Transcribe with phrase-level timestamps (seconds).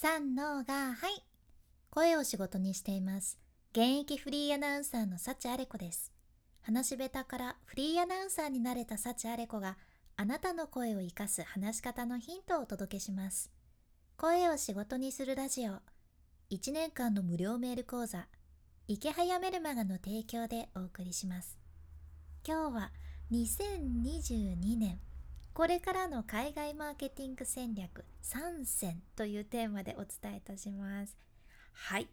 [0.00, 1.24] 三のがはい。
[1.90, 3.36] 声を仕事にしています。
[3.72, 6.12] 現役フリーアナウンサーの幸あれ子です。
[6.62, 9.76] 話し下手からフリーアナウンサーになれた幸あれ子が
[10.16, 13.50] あなたの声を生かす話し方のヒントをお届けします。
[14.16, 15.72] 声を仕事にするラジオ。
[16.52, 18.28] 1年間の無料メール講座。
[18.86, 21.58] 池早メルマガの提供でお送りします。
[22.46, 22.92] 今日は
[23.32, 25.00] 2022年
[25.58, 31.16] これからの海外マーケティング戦略3選というテーマでお伝えいたします。
[31.72, 32.06] はい。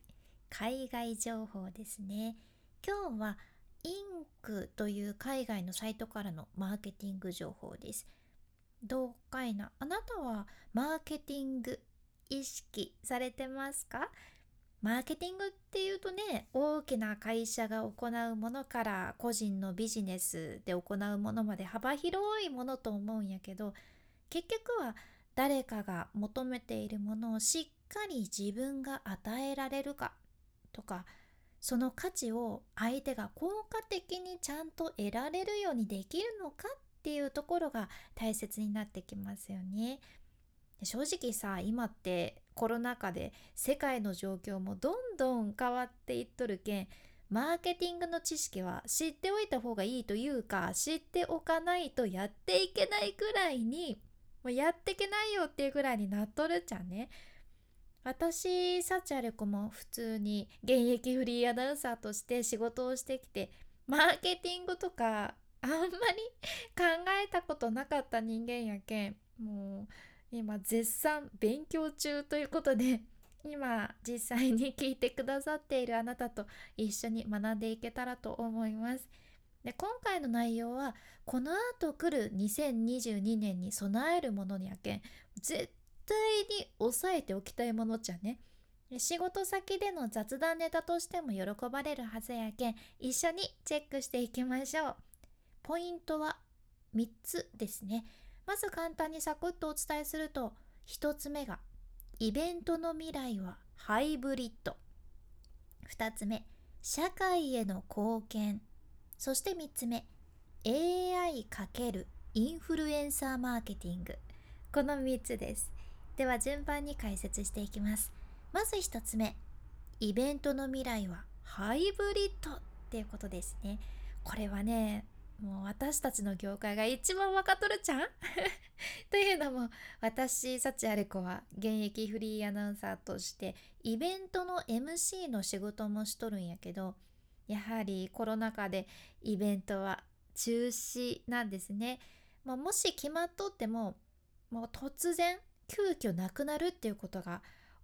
[0.49, 2.37] 海外情報ですね。
[2.83, 3.37] 今日は
[3.83, 3.93] イン
[4.41, 8.07] クという海外のサイトからのマーケティング情報です。
[8.83, 9.71] どうかいな？
[9.77, 11.79] あなたはマーケティング
[12.31, 14.09] 意識されてますか？
[14.85, 23.73] マーケティングっていうとね大きな会社が行うものから個人のビジネスで行うものまで幅広いものと思うんやけど
[24.29, 24.95] 結局は
[25.33, 30.11] 誰かが求めているものをしっかり自分が与えられるか
[30.71, 31.05] とか
[31.59, 39.99] その価値を相手が効果的にちゃんと得られるようにできるのかっていうところが大切になってきますよね。
[40.83, 46.87] 正直さ今ってコロナ禍で世界の状況もどんどん変わっていっとるけん
[47.29, 53.99] マーケティングの知識は知っておいた方がいいというか知っておかないとやっていけないくらいに
[54.43, 57.09] もうやっていけないよっていうぐらいになっとるじゃんね。
[58.03, 63.49] 私サチアレコも普通に現役フリーアナウンサーとして仕事をしてきて
[63.87, 65.89] マーケティングとかあんまり
[66.77, 66.83] 考
[67.23, 69.93] えたことなかった人間やけんもう
[70.35, 73.01] 今絶賛勉強中ということで
[73.45, 79.07] 今実際に聞いてくださっているあなたと一緒に学んでいけたらと思います。
[79.63, 85.01] で今回の内容はこの後来る2022年に備えるものにやけん
[85.37, 85.71] 絶
[86.05, 86.17] 対
[86.59, 88.39] に押さえておきたいものじゃね。
[88.99, 94.95] 仕事先での雑談ネタとしても喜ばれるはずやけん一緒にチェックしていきましょう。
[95.63, 96.37] ポイントは
[96.93, 98.05] 3つですね。
[98.47, 100.53] まず簡単にサクッとお伝えすると
[100.87, 101.59] 1つ目が
[102.19, 104.77] イベントの未来はハイブリッド。
[105.97, 106.43] 2つ目
[106.81, 108.61] 社会への貢献。
[109.17, 110.05] そして3つ目
[110.65, 114.15] AI× インフルエンサーマーケティング。
[114.71, 115.71] この3つです。
[116.17, 118.11] では順番に解説していきます。
[118.53, 119.35] まず1つ目
[119.99, 123.79] イベントの未来はハイブリッドっていうことですね。
[124.23, 125.05] これはね
[125.39, 128.01] もう私たちの業界が一番分かっとるちゃん？
[129.11, 129.69] というのも
[130.01, 136.95] 私幸あれ子は現役フリーアナウンサーとしてイベントの MC の仕事もしとるんやけど
[137.47, 138.87] やはりコロナ禍で
[139.21, 140.03] イベントは
[140.35, 141.99] 中止なんですね、
[142.43, 143.95] まあ、もし決まっとっても
[144.49, 147.41] もう突然急遽なくなるっていうことが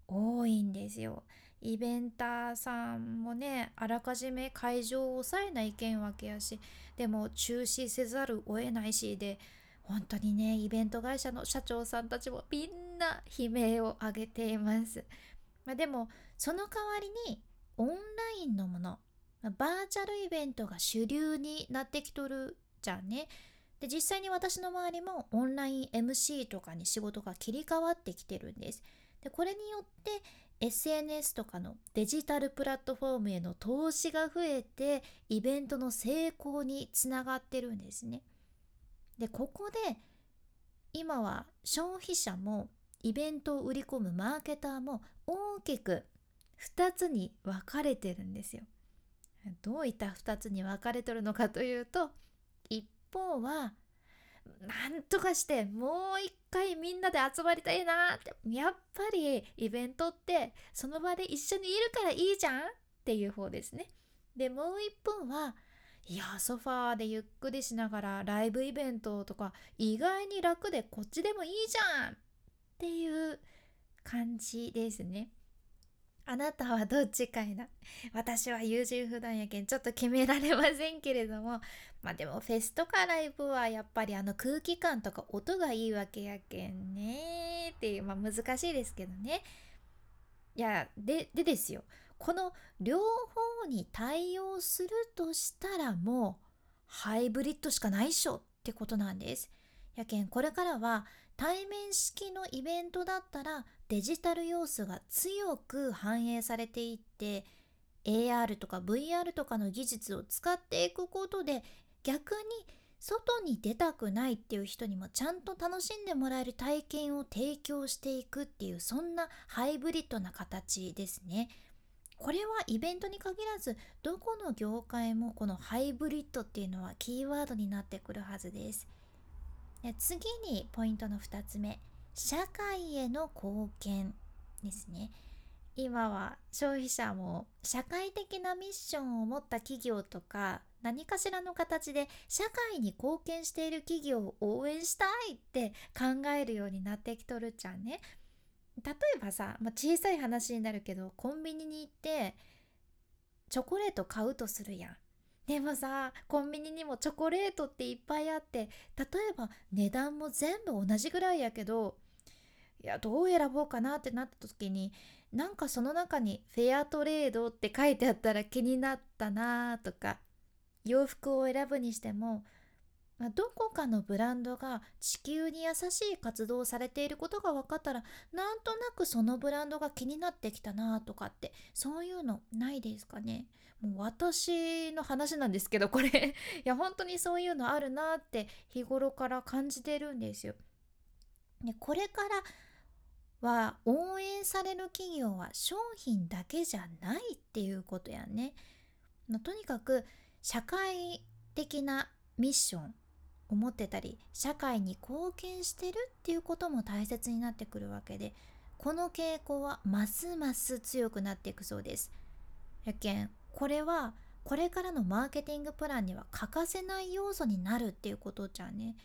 [0.08, 1.24] 多いんですよ。
[1.62, 6.60] イベンターさんもねあらかじめ会場を抑えないけんわけやし
[6.98, 9.40] でも中止せざるを得ないしで
[9.84, 15.04] 本当にねイベント会社の社長さんたちもみんな悲鳴を上げています、
[15.66, 17.42] まあ、でもその代わりに
[17.78, 17.94] オンラ
[18.44, 19.00] インのもの
[19.44, 23.28] バーチャルイベントが主流になってきとるじゃんね。
[23.80, 28.84] で実際に私の周りもオンライン MC とかに仕事が切り替わってきてるんです。
[29.24, 30.12] でこれによって
[30.62, 38.22] SNS とかのデジタルプラットフォームへの投資が増えてイベントの成功につながってるんですね。
[39.18, 39.98] でここで
[40.94, 42.70] 今は消費者も
[43.02, 46.06] イベントを売り込むマーケターも大きく
[46.76, 48.62] 2つに分かれてるんですよ。
[49.64, 52.12] どういった2つに分かれてるのかというと
[52.70, 53.74] 一方は
[54.62, 62.64] なんとかしてもう一回みんなで集まりたいなってやっぱりイベントってその場で一緒にいるからいいじゃんっ
[63.04, 63.90] ていう方ですね。
[64.36, 65.56] でもう一本は
[66.08, 72.16] いやソファーでゆっくりしながらライブイベントとか意外に楽でこっちでもいいじゃんっ
[72.78, 73.40] ていう
[74.04, 75.30] 感じですね。
[76.32, 77.68] あなたはどっちかいな。
[78.14, 81.60] 私は優柔不断やけんちょっと決められませんけれども。
[82.02, 89.44] まあでもフェスとかライブはやっぱりあの空気感とか音がいいわけやけんねっていうまあ難しいですけどね。
[90.56, 91.84] いやででですよ。
[92.18, 96.46] この両方に対応するとしたらもう
[96.88, 99.52] ハイブリッドしかないっしょってことなんです。
[99.96, 101.06] やけんこれからは
[101.36, 107.44] 対面式のイベントだったらデジタル要素が強く反映されていって
[108.06, 111.62] AR とか VR とかの技術を使っていくことで
[112.02, 112.40] 逆に
[113.02, 121.50] 外に出たくないっていう人にもちゃんと楽しんでもらえる体験を提供していくっていうそんなハイブリッドな形ですね。
[122.18, 128.88] これはイベントに限らずどこの業界もこのハイブリッドっていうのはキーワードになってくるはずです。
[129.98, 131.82] 次にポイントの2つ目
[132.14, 134.14] 社会への貢献
[134.64, 135.12] ですね。
[135.76, 142.44] 今は消費者も社会的なミッションを持った企業とか何かしらの形で社
[142.74, 148.02] 会に貢献している企業を応援したいって考えるようになってきとるっちゃんね。
[148.84, 152.36] 例えばさ、まあ、小さい話になるけどコンビニに行って
[153.50, 154.98] チョコレート買うとするやん。
[155.52, 161.96] でもさコンビニにもチョコレートっていっぱいあって例えば値段も全部同じぐらいやけど
[162.82, 164.94] いやどう選ぼうかなってなった時に
[165.34, 170.20] なんかその中にフェアトレードって書いてあったら気になったなとか
[170.86, 172.46] 洋服を選ぶにしても
[173.22, 178.04] まどこかのブランドが地球に優しい活動をされていることが分かったら
[178.34, 183.46] なんとなくそのブランドが気になってきたなとかってそういうのないですかね
[183.80, 186.34] もう私の話なんですけどこれ い
[186.66, 190.56] や本当にそういうのあるなって日頃から感じてるんですよ。
[191.62, 192.44] でこれから
[193.42, 198.54] は応援される企業は商品だけじゃないっていうことやね。
[199.44, 200.06] とにかく
[200.42, 201.24] 社会
[201.56, 202.96] 的なミッション
[203.52, 208.34] を持ってたり社会に貢献してるっていうことも大切になってくるわけで
[208.78, 212.12] この傾向はますます強くなっていくそうです。
[212.84, 218.96] やけんこれはこれからのマーケティングプランには欠かせない要素になるっていうことじゃね。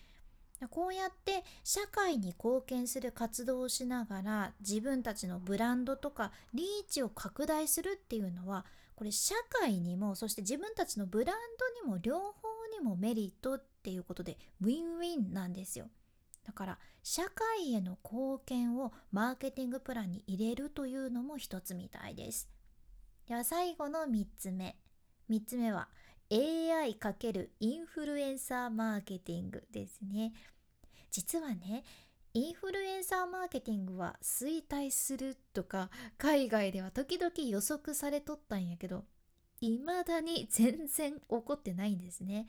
[0.71, 8.65] こうやって社会に貢献する活動をしながら自分たちのブランドとかリーチを拡大するっていうのは
[8.95, 11.37] これ社会にもそして自分たちのブラン
[11.83, 12.33] ドにも両方
[12.79, 15.87] にもメリットっていうことでウィンウィンなんですよ。
[16.45, 22.49] だから社会への貢献をマーケティングプランに入れるというのも一つみたいです。
[23.27, 24.77] では最後の3つ目。
[25.29, 25.89] 3つ目は
[26.31, 30.33] AI× インフルエンサーマーケティングですね。
[31.11, 31.85] 実はね
[32.35, 39.05] インフルエンサーマーケティングは衰退するとか海外では時々予測されとったんやけど
[39.61, 42.47] 未だに全然起こってないんですね。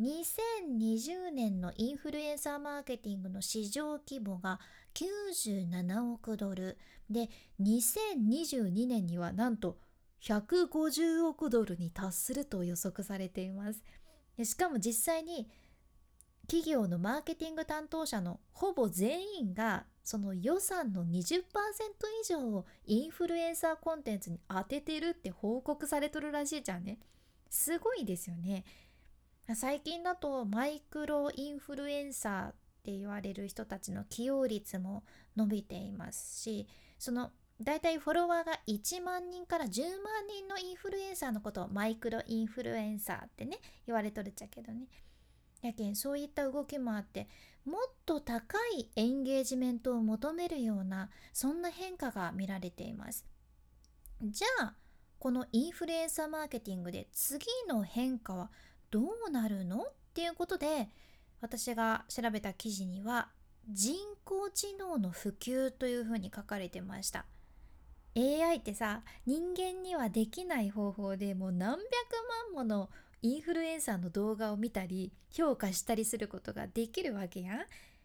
[0.00, 4.60] 2020年のインフルエンサーマーケティングの市場規模が
[4.94, 6.76] 97億ドル。
[7.08, 9.78] で2022年にはなんと
[10.22, 13.82] 150億ドルに達すると予測されています。
[14.42, 15.48] しかも実際に
[16.48, 21.42] 企業のマーケティング担当者のほぼ全員がその予算の20%
[22.22, 26.98] 以上をインフルエンサーコンテンツに当ててるって報告されとるらしいじゃんね。
[27.50, 28.64] すごいですよね。
[29.54, 32.54] 最近だとマイクロインフルエンサーっ
[32.84, 35.04] て言われる人たちの起用率も
[35.36, 36.66] 伸びていますし
[36.98, 44.86] そのだいたいフォロワーが1万人から10万人のインフルエンサーのことをマイクロインフルエンサーってね言われとるっちゃけどね。
[45.62, 47.28] やけんそういった動きもあって
[47.64, 53.24] もっと高いエンゲージメントを求めるようなそんな変化が見られています。
[54.22, 54.74] じゃあ
[55.18, 58.50] このインフルエンサーマーケティングで次の変化は
[58.90, 59.82] どうなるの？
[59.82, 60.88] っていうことで
[61.40, 63.28] 私が調べた記事には
[63.68, 67.26] 人工知能の普及というふうに書かれてました。
[68.16, 71.80] AI ってさ人間にはできない方法でもう何百
[72.54, 72.90] 万もの
[73.26, 77.58] インフルエンサーの動画を見たり評価したりすることができるわけやん。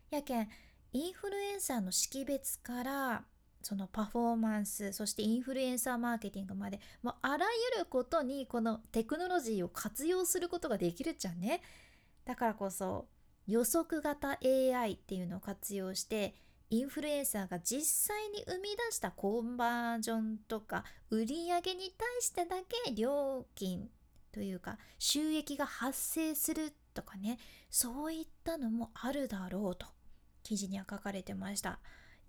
[0.10, 0.50] やけん
[0.94, 3.24] インフルエンサーの識別から
[3.62, 11.62] そのパフォーマンスそしてインフルエンサーマーケティングまでもうあらゆることにこのテクノロジーを活用することができるじゃんね。
[12.26, 13.06] だからこそ
[13.46, 16.34] 予測型 AI っていうのを活用して
[16.72, 17.84] インフルエンサーが実
[18.16, 23.88] 際に生み出したコンバージョンとか売り上げに対してだけ料金
[24.32, 27.38] というか収益が発生するとかね
[27.70, 29.86] そういったのもあるだろうと
[30.44, 31.80] 記事には書かれてました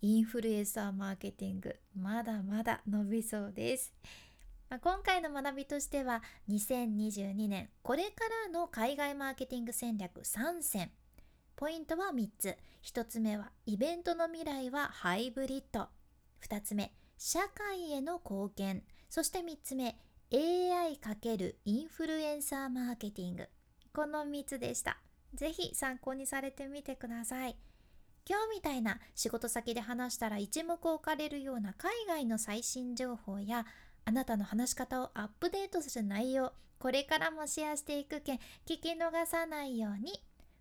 [0.00, 3.92] インフルエンサーマーケティングまだまだ伸びそうです、
[4.68, 10.90] まあ、今回の学びとしては2022年これからの海外マーケティング戦略3選
[11.62, 12.56] ポイントは3つ。
[12.82, 15.86] 1つ目は、イベントの未来はハイブリッド。
[16.44, 18.82] 2つ目、社会への貢献。
[19.08, 19.96] そして3つ目、
[20.32, 23.48] AI× インフルエンサーマーケティング。
[23.92, 24.96] この3つでした。
[25.34, 27.56] ぜひ参考にされてみてください。
[28.26, 33.66] 今日みたいな仕事先で話したら一目置かれるような海外の最新情報や
[34.06, 40.12] あなたの話し方をアップデートする内容これからもシェアしていくけん聞き逃さないように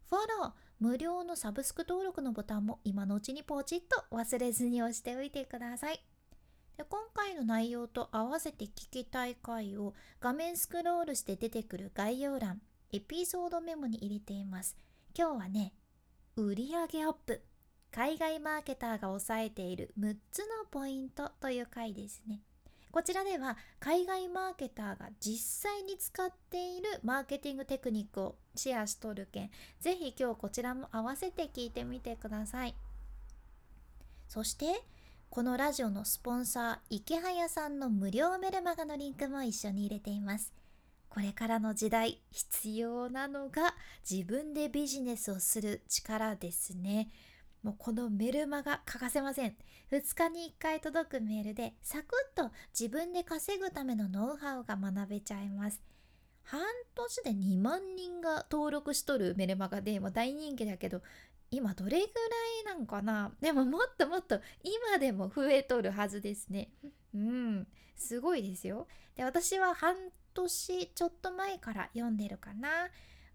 [0.10, 6.04] フォロー無料のサブスク登録のボタンも今のうちにポチッと忘れずに押しておいてください
[6.78, 12.62] で今回の内容と合わせて聞きたい回を画面スクロールして出てくる概要欄
[12.92, 14.76] エピソードメモに入れています。
[15.18, 15.74] 今日はね
[16.36, 17.42] 売上アップ。
[17.92, 22.40] 海外マーケターが押さえている6つのポイントという回ですね。
[22.92, 29.50] こちらでは海外マーケターが実際に使っているマーケティングテクニックをシェアしとるけん
[29.80, 32.76] ぜひ今日こちらも合わせて聞いてみてください。
[34.28, 34.82] そして
[35.32, 40.54] このラジオのスポンサー池早さんの無料メルマガのリンクも一緒に入れています。
[41.08, 43.74] これからの時代必要なのが
[44.08, 47.08] 自分でビジネスをする力ですね。
[47.64, 49.56] もうこのメルマガ欠かせません。
[49.94, 55.82] 2日に1回届くメールでサクッと自分で稼ぐためのノウハウが学べちゃいます。
[56.44, 56.60] 半
[56.96, 61.02] 年で2万人が登録しとるメルマガでも大人気だけど
[61.52, 62.04] 今どれぐら
[62.74, 63.32] いなんかな？
[63.42, 66.70] でももっともっと今でも増えとるはずですね。
[67.14, 67.68] うん。
[67.98, 68.88] すごいですよ。
[69.16, 69.96] で私は半
[70.34, 72.70] 年ちょっと前から読んでるかな。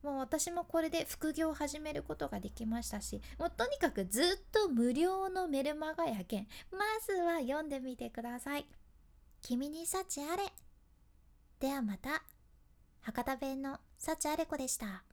[0.03, 8.67] もう私もこれで副業を始めることができましたしもうとにかくずっと無料のメルマガやけんまずは読んでみてください。
[9.43, 10.45] 君に幸あれ。
[11.61, 12.23] ではまた。
[13.03, 15.05] 博多弁の幸あれ子でした。